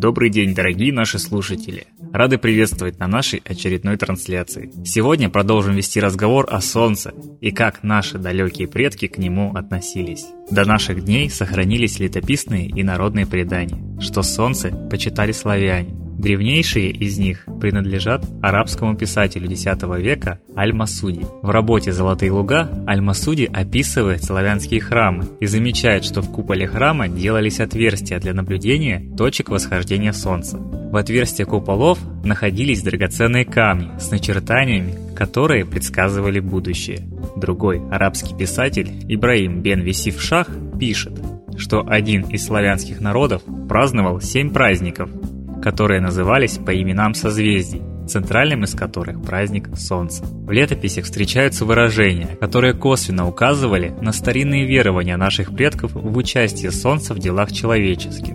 Добрый 0.00 0.30
день, 0.30 0.54
дорогие 0.54 0.94
наши 0.94 1.18
слушатели! 1.18 1.86
Рады 2.10 2.38
приветствовать 2.38 2.98
на 2.98 3.06
нашей 3.06 3.42
очередной 3.44 3.98
трансляции. 3.98 4.72
Сегодня 4.82 5.28
продолжим 5.28 5.74
вести 5.74 6.00
разговор 6.00 6.46
о 6.48 6.62
Солнце 6.62 7.12
и 7.42 7.50
как 7.50 7.82
наши 7.82 8.16
далекие 8.16 8.66
предки 8.66 9.08
к 9.08 9.18
нему 9.18 9.54
относились. 9.54 10.24
До 10.50 10.64
наших 10.64 11.04
дней 11.04 11.28
сохранились 11.28 11.98
летописные 11.98 12.66
и 12.66 12.82
народные 12.82 13.26
предания, 13.26 14.00
что 14.00 14.22
Солнце 14.22 14.70
почитали 14.90 15.32
славяне, 15.32 15.94
Древнейшие 16.20 16.90
из 16.90 17.16
них 17.16 17.46
принадлежат 17.62 18.22
арабскому 18.42 18.94
писателю 18.94 19.50
X 19.50 19.64
века 19.98 20.38
Аль-Масуди. 20.54 21.24
В 21.40 21.48
работе 21.48 21.92
«Золотые 21.92 22.30
луга» 22.30 22.68
Аль-Масуди 22.86 23.48
описывает 23.50 24.22
славянские 24.22 24.82
храмы 24.82 25.24
и 25.40 25.46
замечает, 25.46 26.04
что 26.04 26.20
в 26.20 26.30
куполе 26.30 26.66
храма 26.66 27.08
делались 27.08 27.58
отверстия 27.58 28.20
для 28.20 28.34
наблюдения 28.34 29.02
точек 29.16 29.48
восхождения 29.48 30.12
солнца. 30.12 30.58
В 30.58 30.94
отверстия 30.94 31.46
куполов 31.46 31.98
находились 32.22 32.82
драгоценные 32.82 33.46
камни 33.46 33.98
с 33.98 34.10
начертаниями, 34.10 34.98
которые 35.16 35.64
предсказывали 35.64 36.40
будущее. 36.40 37.00
Другой 37.34 37.80
арабский 37.90 38.36
писатель 38.36 38.90
Ибраим 39.08 39.62
бен 39.62 39.80
Висиф 39.80 40.20
Шах 40.20 40.48
пишет, 40.78 41.18
что 41.56 41.82
один 41.88 42.22
из 42.24 42.44
славянских 42.44 43.00
народов 43.00 43.40
праздновал 43.70 44.20
семь 44.20 44.50
праздников– 44.50 45.08
которые 45.62 46.00
назывались 46.00 46.58
по 46.58 46.74
именам 46.74 47.14
созвездий, 47.14 47.82
центральным 48.08 48.64
из 48.64 48.74
которых 48.74 49.22
праздник 49.22 49.68
Солнца. 49.76 50.24
В 50.24 50.50
летописях 50.50 51.04
встречаются 51.04 51.64
выражения, 51.64 52.36
которые 52.40 52.74
косвенно 52.74 53.28
указывали 53.28 53.94
на 54.00 54.12
старинные 54.12 54.66
верования 54.66 55.16
наших 55.16 55.54
предков 55.54 55.92
в 55.94 56.16
участии 56.16 56.68
Солнца 56.68 57.14
в 57.14 57.18
делах 57.18 57.52
человеческих. 57.52 58.34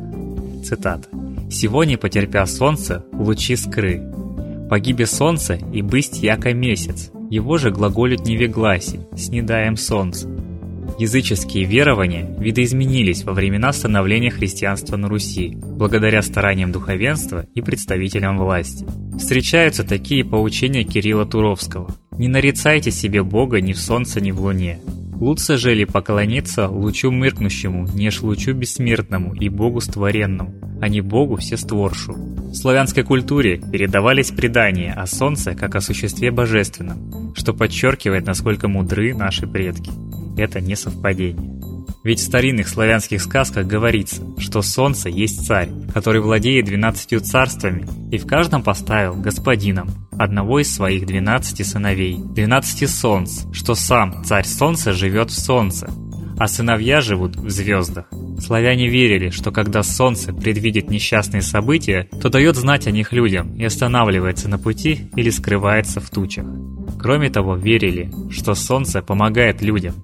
Цитата. 0.64 1.08
«Сегодня, 1.52 1.98
потерпя 1.98 2.46
Солнце, 2.46 3.06
лучи 3.12 3.56
скры. 3.56 4.02
Погибе 4.70 5.06
Солнце 5.06 5.60
и 5.74 5.82
бысть 5.82 6.24
яко 6.24 6.54
месяц. 6.54 7.12
Его 7.30 7.58
же 7.58 7.72
глаголют 7.72 8.26
невегласи, 8.26 9.00
снедаем 9.16 9.78
Солнце. 9.78 10.28
Языческие 10.98 11.66
верования 11.66 12.26
видоизменились 12.40 13.26
во 13.26 13.34
времена 13.34 13.74
становления 13.74 14.32
христианства 14.32 14.96
на 14.96 15.10
Руси, 15.10 15.54
благодаря 15.54 16.22
стараниям 16.22 16.72
духовенства 16.72 17.46
и 17.54 17.62
представителям 17.62 18.38
власти. 18.38 18.86
Встречаются 19.18 19.84
такие 19.84 20.24
поучения 20.24 20.86
Кирилла 20.86 21.26
Туровского. 21.26 21.94
«Не 22.18 22.30
нарицайте 22.30 22.92
себе 22.92 23.24
Бога 23.24 23.60
ни 23.60 23.74
в 23.74 23.78
солнце, 23.78 24.22
ни 24.22 24.32
в 24.32 24.40
луне. 24.40 24.80
Лучше 25.20 25.58
же 25.58 25.74
ли 25.74 25.84
поклониться 25.84 26.70
лучу 26.70 27.12
мыркнущему, 27.12 27.90
неж 27.94 28.22
лучу 28.22 28.54
бессмертному 28.54 29.34
и 29.34 29.50
Богу 29.50 29.82
створенному, 29.82 30.56
а 30.82 30.88
не 30.88 31.02
Богу 31.02 31.36
всестворшу». 31.36 32.14
В 32.14 32.56
славянской 32.56 33.04
культуре 33.04 33.58
передавались 33.58 34.32
предания 34.32 34.94
о 34.94 35.08
солнце 35.08 35.56
как 35.56 35.76
о 35.76 35.82
существе 35.82 36.32
божественном, 36.32 37.34
что 37.36 37.54
подчеркивает, 37.54 38.26
насколько 38.26 38.70
мудры 38.70 39.14
наши 39.14 39.46
предки 39.46 39.92
это 40.38 40.62
не 40.62 40.76
совпадение. 40.76 41.56
Ведь 42.04 42.20
в 42.20 42.24
старинных 42.24 42.68
славянских 42.68 43.22
сказках 43.22 43.66
говорится, 43.66 44.22
что 44.38 44.62
солнце 44.62 45.10
есть 45.10 45.46
царь, 45.48 45.70
который 45.92 46.22
владеет 46.22 46.66
двенадцатью 46.66 47.20
царствами 47.20 47.88
и 48.12 48.20
в 48.20 48.28
каждом 48.28 48.62
поставил 48.62 49.16
господином 49.16 49.90
одного 50.12 50.60
из 50.60 50.72
своих 50.74 51.08
двенадцати 51.08 51.64
сыновей, 51.64 52.20
двенадцати 52.24 52.86
солнц, 52.86 53.46
что 53.52 53.74
сам 53.74 54.24
царь 54.24 54.46
солнца 54.46 54.94
живет 54.94 55.32
в 55.32 55.40
солнце, 55.40 55.90
а 56.38 56.48
сыновья 56.48 57.02
живут 57.02 57.36
в 57.38 57.50
звездах. 57.50 58.06
Славяне 58.40 58.88
верили, 58.88 59.30
что 59.30 59.52
когда 59.52 59.82
солнце 59.82 60.34
предвидит 60.34 60.90
несчастные 60.90 61.42
события, 61.42 62.10
то 62.22 62.30
дает 62.30 62.56
знать 62.56 62.86
о 62.86 62.92
них 62.92 63.14
людям 63.14 63.56
и 63.56 63.64
останавливается 63.64 64.50
на 64.50 64.60
пути 64.60 65.10
или 65.16 65.30
скрывается 65.30 66.02
в 66.02 66.10
тучах. 66.10 66.46
Кроме 67.00 67.30
того, 67.30 67.56
верили, 67.56 68.12
что 68.30 68.54
солнце 68.54 69.02
помогает 69.02 69.62
людям, 69.62 69.96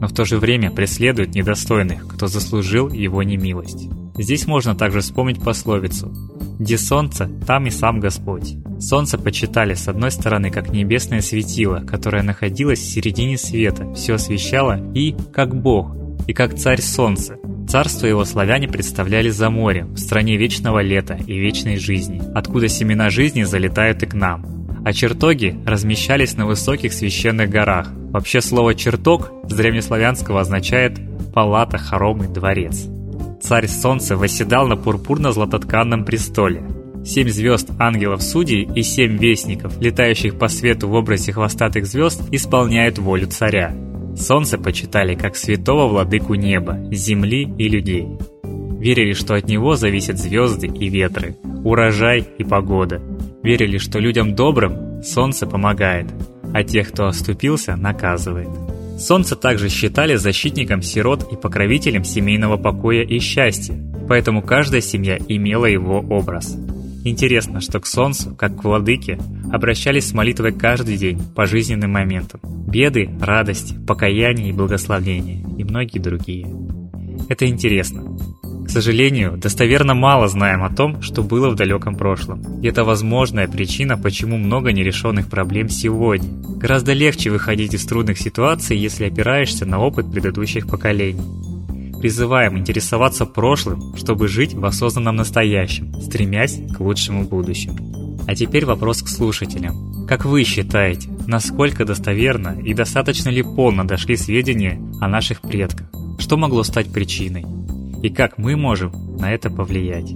но 0.00 0.08
в 0.08 0.12
то 0.12 0.24
же 0.24 0.38
время 0.38 0.70
преследует 0.70 1.34
недостойных, 1.34 2.06
кто 2.06 2.26
заслужил 2.26 2.90
его 2.90 3.22
немилость. 3.22 3.88
Здесь 4.16 4.46
можно 4.46 4.74
также 4.74 5.00
вспомнить 5.00 5.42
пословицу 5.42 6.12
«Где 6.58 6.76
солнце, 6.76 7.30
там 7.46 7.66
и 7.66 7.70
сам 7.70 8.00
Господь». 8.00 8.56
Солнце 8.80 9.18
почитали 9.18 9.74
с 9.74 9.88
одной 9.88 10.10
стороны 10.10 10.50
как 10.50 10.70
небесное 10.70 11.20
светило, 11.20 11.80
которое 11.80 12.22
находилось 12.22 12.80
в 12.80 12.90
середине 12.90 13.38
света, 13.38 13.92
все 13.94 14.14
освещало, 14.14 14.92
и 14.92 15.14
как 15.32 15.54
Бог, 15.60 15.96
и 16.26 16.32
как 16.32 16.54
царь 16.56 16.80
солнца. 16.80 17.36
Царство 17.68 18.06
его 18.06 18.24
славяне 18.24 18.66
представляли 18.66 19.30
за 19.30 19.50
морем, 19.50 19.94
в 19.94 19.98
стране 19.98 20.36
вечного 20.36 20.80
лета 20.80 21.18
и 21.26 21.38
вечной 21.38 21.76
жизни, 21.76 22.22
откуда 22.34 22.68
семена 22.68 23.10
жизни 23.10 23.42
залетают 23.42 24.02
и 24.02 24.06
к 24.06 24.14
нам. 24.14 24.44
А 24.84 24.92
чертоги 24.92 25.58
размещались 25.66 26.36
на 26.36 26.46
высоких 26.46 26.92
священных 26.92 27.50
горах, 27.50 27.92
Вообще 28.10 28.40
слово 28.40 28.74
«чертог» 28.74 29.30
с 29.48 29.54
древнеславянского 29.54 30.40
означает 30.40 30.98
«палата, 31.34 31.76
хоромы, 31.76 32.26
дворец». 32.26 32.86
Царь 33.42 33.68
Солнце 33.68 34.16
восседал 34.16 34.66
на 34.66 34.74
пурпурно-златотканном 34.74 36.04
престоле. 36.04 36.62
Семь 37.04 37.28
звезд 37.28 37.70
ангелов-судей 37.78 38.68
и 38.74 38.82
семь 38.82 39.16
вестников, 39.16 39.78
летающих 39.80 40.38
по 40.38 40.48
свету 40.48 40.88
в 40.88 40.94
образе 40.94 41.32
хвостатых 41.32 41.86
звезд, 41.86 42.22
исполняют 42.32 42.98
волю 42.98 43.28
царя. 43.28 43.74
Солнце 44.16 44.58
почитали 44.58 45.14
как 45.14 45.36
святого 45.36 45.86
владыку 45.86 46.34
неба, 46.34 46.78
земли 46.90 47.42
и 47.58 47.68
людей. 47.68 48.08
Верили, 48.42 49.12
что 49.12 49.34
от 49.34 49.48
него 49.48 49.76
зависят 49.76 50.18
звезды 50.18 50.66
и 50.66 50.88
ветры, 50.88 51.36
урожай 51.64 52.26
и 52.38 52.44
погода. 52.44 53.00
Верили, 53.42 53.78
что 53.78 53.98
людям 53.98 54.34
добрым 54.34 55.02
солнце 55.02 55.46
помогает, 55.46 56.06
а 56.52 56.64
тех, 56.64 56.92
кто 56.92 57.06
оступился, 57.06 57.76
наказывает. 57.76 58.48
Солнце 58.98 59.36
также 59.36 59.68
считали 59.68 60.16
защитником 60.16 60.82
сирот 60.82 61.32
и 61.32 61.36
покровителем 61.36 62.04
семейного 62.04 62.56
покоя 62.56 63.02
и 63.02 63.20
счастья, 63.20 63.76
поэтому 64.08 64.42
каждая 64.42 64.80
семья 64.80 65.18
имела 65.28 65.66
его 65.66 66.00
образ. 66.00 66.56
Интересно, 67.04 67.60
что 67.60 67.78
к 67.78 67.86
Солнцу, 67.86 68.34
как 68.34 68.56
к 68.56 68.64
владыке, 68.64 69.18
обращались 69.52 70.08
с 70.08 70.14
молитвой 70.14 70.52
каждый 70.52 70.96
день 70.96 71.20
по 71.34 71.46
жизненным 71.46 71.92
моментам. 71.92 72.40
Беды, 72.42 73.08
радости, 73.20 73.74
покаяние 73.86 74.48
и 74.48 74.52
благословение 74.52 75.44
и 75.56 75.64
многие 75.64 76.00
другие. 76.00 76.48
Это 77.28 77.46
интересно. 77.46 78.18
К 78.68 78.70
сожалению, 78.70 79.38
достоверно 79.38 79.94
мало 79.94 80.28
знаем 80.28 80.62
о 80.62 80.68
том, 80.68 81.00
что 81.00 81.22
было 81.22 81.48
в 81.48 81.54
далеком 81.54 81.96
прошлом. 81.96 82.60
И 82.60 82.68
это 82.68 82.84
возможная 82.84 83.48
причина, 83.48 83.96
почему 83.96 84.36
много 84.36 84.72
нерешенных 84.72 85.30
проблем 85.30 85.70
сегодня. 85.70 86.28
Гораздо 86.58 86.92
легче 86.92 87.30
выходить 87.30 87.72
из 87.72 87.86
трудных 87.86 88.18
ситуаций, 88.18 88.76
если 88.76 89.06
опираешься 89.06 89.64
на 89.64 89.78
опыт 89.78 90.12
предыдущих 90.12 90.66
поколений. 90.66 91.98
Призываем 91.98 92.58
интересоваться 92.58 93.24
прошлым, 93.24 93.96
чтобы 93.96 94.28
жить 94.28 94.52
в 94.52 94.62
осознанном 94.66 95.16
настоящем, 95.16 95.94
стремясь 96.02 96.60
к 96.76 96.78
лучшему 96.80 97.24
будущему. 97.24 98.20
А 98.26 98.34
теперь 98.34 98.66
вопрос 98.66 99.00
к 99.00 99.08
слушателям. 99.08 100.06
Как 100.06 100.26
вы 100.26 100.44
считаете, 100.44 101.08
насколько 101.26 101.86
достоверно 101.86 102.54
и 102.62 102.74
достаточно 102.74 103.30
ли 103.30 103.42
полно 103.42 103.84
дошли 103.84 104.14
сведения 104.14 104.78
о 105.00 105.08
наших 105.08 105.40
предках? 105.40 105.88
Что 106.18 106.36
могло 106.36 106.62
стать 106.64 106.92
причиной? 106.92 107.46
И 108.02 108.10
как 108.10 108.38
мы 108.38 108.56
можем 108.56 108.92
на 109.18 109.32
это 109.32 109.50
повлиять. 109.50 110.14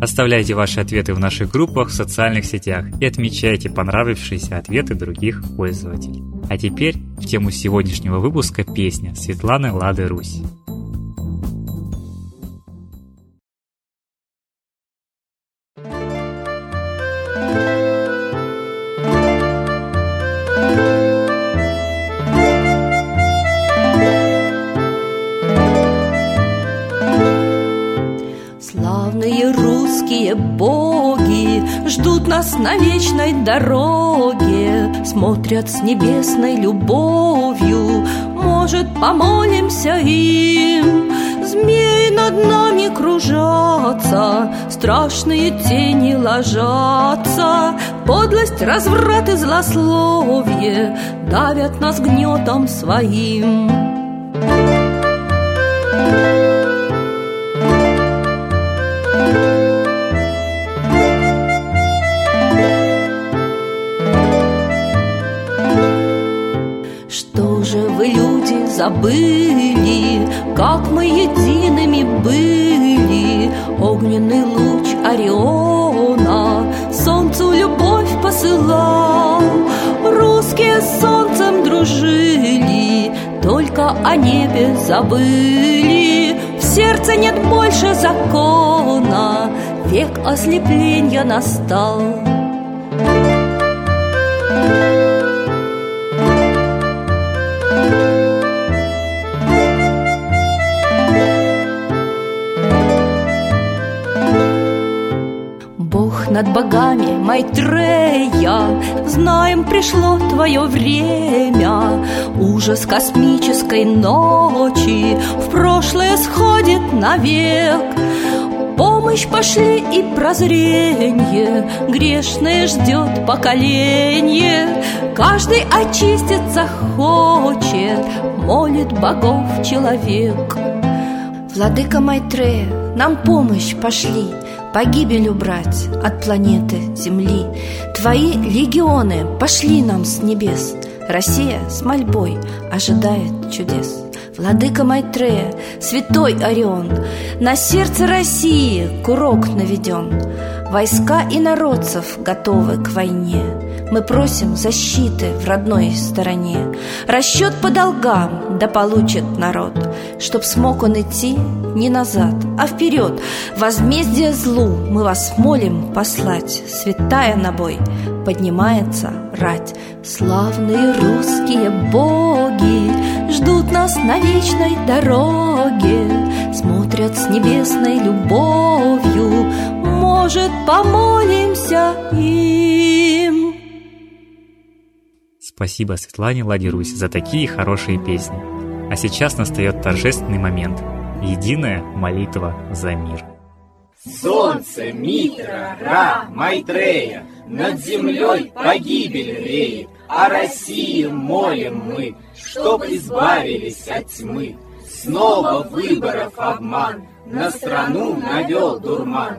Оставляйте 0.00 0.54
ваши 0.54 0.80
ответы 0.80 1.14
в 1.14 1.20
наших 1.20 1.50
группах 1.50 1.88
в 1.88 1.94
социальных 1.94 2.44
сетях 2.44 2.86
и 3.00 3.06
отмечайте 3.06 3.70
понравившиеся 3.70 4.58
ответы 4.58 4.94
других 4.94 5.42
пользователей. 5.56 6.22
А 6.48 6.58
теперь 6.58 6.96
в 7.18 7.24
тему 7.24 7.50
сегодняшнего 7.50 8.18
выпуска 8.18 8.64
песня 8.64 9.14
Светланы 9.14 9.72
Лады 9.72 10.08
Русь. 10.08 10.42
Нас 32.42 32.56
на 32.58 32.76
вечной 32.76 33.32
дороге 33.44 34.90
Смотрят 35.04 35.68
с 35.70 35.82
небесной 35.82 36.56
любовью 36.56 38.06
Может, 38.34 38.86
помолимся 38.94 39.96
им. 39.98 41.12
Змеи 41.44 42.10
над 42.16 42.44
нами 42.46 42.94
кружатся 42.94 44.52
Страшные 44.70 45.50
тени 45.50 46.14
ложатся 46.14 47.74
Подлость, 48.06 48.62
разврат 48.62 49.28
и 49.28 49.36
злословие 49.36 50.96
Давят 51.30 51.80
нас 51.80 52.00
гнетом 52.00 52.66
своим 52.66 53.91
забыли, 68.72 70.26
как 70.56 70.90
мы 70.90 71.04
едиными 71.04 72.02
были. 72.22 73.50
Огненный 73.78 74.44
луч 74.44 74.88
Ориона 75.04 76.72
солнцу 76.92 77.52
любовь 77.52 78.10
посылал. 78.22 79.42
Русские 80.04 80.80
с 80.80 81.00
солнцем 81.00 81.64
дружили, 81.64 83.12
только 83.42 83.90
о 84.04 84.16
небе 84.16 84.76
забыли. 84.86 86.36
В 86.58 86.62
сердце 86.62 87.16
нет 87.16 87.36
больше 87.48 87.94
закона, 87.94 89.50
век 89.86 90.18
ослепления 90.24 91.24
настал. 91.24 92.31
Над 106.42 106.52
богами, 106.52 107.16
Майтрея, 107.18 108.82
Знаем, 109.06 109.64
пришло 109.64 110.18
твое 110.18 110.62
время. 110.62 112.04
Ужас 112.40 112.86
космической 112.86 113.84
ночи 113.84 115.16
В 115.38 115.50
прошлое 115.50 116.16
сходит 116.16 116.92
навек. 116.92 117.82
Помощь 118.76 119.26
пошли 119.26 119.78
и 119.78 120.02
прозрение 120.14 121.68
Грешное 121.88 122.66
ждет 122.66 123.26
поколение 123.26 124.82
Каждый 125.14 125.62
очиститься 125.70 126.66
хочет 126.96 128.00
Молит 128.38 128.90
богов 128.92 129.44
человек 129.62 130.56
Владыка 131.54 132.00
Майтрея, 132.00 132.66
нам 132.96 133.16
помощь 133.16 133.76
пошли 133.76 134.32
Погибель 134.72 135.28
убрать 135.28 135.88
от 136.02 136.24
планеты 136.24 136.96
Земли. 136.96 137.44
Твои 137.94 138.32
легионы 138.32 139.26
пошли 139.38 139.82
нам 139.82 140.06
с 140.06 140.22
небес. 140.22 140.74
Россия 141.08 141.60
с 141.68 141.82
мольбой 141.82 142.38
ожидает 142.72 143.52
чудес. 143.52 144.02
Владыка 144.38 144.82
Майтрея, 144.84 145.52
святой 145.78 146.34
Орион 146.42 146.88
На 147.38 147.54
сердце 147.54 148.06
России 148.06 148.88
курок 149.04 149.46
наведен. 149.48 150.10
Войска 150.70 151.28
и 151.30 151.38
народцев 151.38 152.18
готовы 152.22 152.82
к 152.82 152.88
войне. 152.92 153.42
Мы 153.90 154.00
просим 154.00 154.56
защиты 154.56 155.32
в 155.34 155.46
родной 155.46 155.90
стороне. 155.90 156.56
Расчет 157.06 157.52
по 157.60 157.68
долгам 157.68 158.56
да 158.58 158.68
получит 158.68 159.24
народ. 159.36 159.74
Чтоб 160.18 160.42
смог 160.44 160.82
он 160.82 160.98
идти 160.98 161.36
не 161.74 161.90
назад, 161.90 162.34
а 162.58 162.66
вперед 162.66 163.20
Возмездие 163.56 164.32
злу 164.32 164.76
мы 164.90 165.04
вас 165.04 165.34
молим 165.38 165.92
послать. 165.92 166.62
Святая 166.68 167.36
на 167.36 167.52
бой 167.52 167.78
поднимается 168.24 169.12
рать. 169.38 169.74
Славные 170.04 170.92
русские 170.94 171.70
боги 171.92 173.12
Ждут 173.32 173.72
нас 173.72 173.96
на 173.96 174.18
вечной 174.18 174.76
дороге. 174.86 176.52
Смотрят 176.52 177.16
с 177.16 177.30
небесной 177.30 177.98
любовью. 177.98 179.44
Может, 179.84 180.50
помолимся 180.66 181.94
им? 182.12 183.54
Спасибо 185.40 185.94
Светлане 185.94 186.44
Ладирусь 186.44 186.92
за 186.92 187.08
такие 187.08 187.48
хорошие 187.48 187.98
песни. 187.98 188.36
А 188.92 188.96
сейчас 188.96 189.38
настает 189.38 189.80
торжественный 189.80 190.38
момент– 190.38 190.82
единая 191.22 191.82
молитва 191.82 192.54
за 192.72 192.94
мир. 192.94 193.31
Солнце, 194.04 194.92
Митра, 194.92 195.76
Ра, 195.80 196.26
Майтрея, 196.28 197.24
над 197.46 197.78
землей 197.78 198.50
погибель 198.52 199.44
реет, 199.44 199.88
О 200.08 200.28
России 200.28 201.06
молим 201.06 201.84
мы, 201.86 202.16
чтоб 202.36 202.82
избавились 202.84 203.86
от 203.86 204.08
тьмы. 204.08 204.58
Снова 204.84 205.62
выборов 205.62 206.32
обман, 206.36 207.06
на 207.26 207.50
страну 207.52 208.16
навел 208.16 208.80
дурман. 208.80 209.38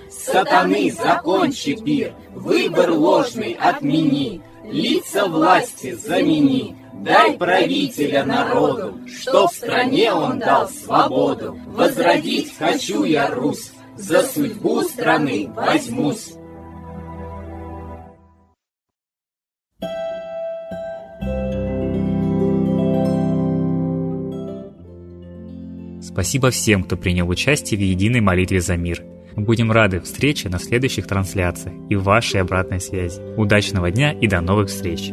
сатаны 0.25 0.91
закончи 0.91 1.75
пир, 1.75 2.13
выбор 2.33 2.91
ложный 2.91 3.53
отмени, 3.53 4.41
лица 4.63 5.27
власти 5.27 5.93
замени. 5.93 6.75
Дай 6.93 7.35
правителя 7.35 8.23
народу, 8.23 8.99
что 9.07 9.47
в 9.47 9.53
стране 9.53 10.13
он 10.13 10.37
дал 10.37 10.69
свободу. 10.69 11.57
Возродить 11.67 12.55
хочу 12.57 13.03
я 13.03 13.27
Русь, 13.27 13.71
за 13.97 14.21
судьбу 14.21 14.81
страны 14.81 15.49
возьмусь. 15.55 16.33
Спасибо 26.03 26.51
всем, 26.51 26.83
кто 26.83 26.97
принял 26.97 27.27
участие 27.29 27.79
в 27.79 27.83
единой 27.83 28.19
молитве 28.19 28.59
за 28.59 28.75
мир. 28.75 29.03
Мы 29.35 29.43
будем 29.43 29.71
рады 29.71 29.99
встрече 29.99 30.49
на 30.49 30.59
следующих 30.59 31.07
трансляциях 31.07 31.75
и 31.89 31.95
вашей 31.95 32.41
обратной 32.41 32.79
связи. 32.79 33.21
Удачного 33.37 33.91
дня 33.91 34.11
и 34.11 34.27
до 34.27 34.41
новых 34.41 34.69
встреч! 34.69 35.11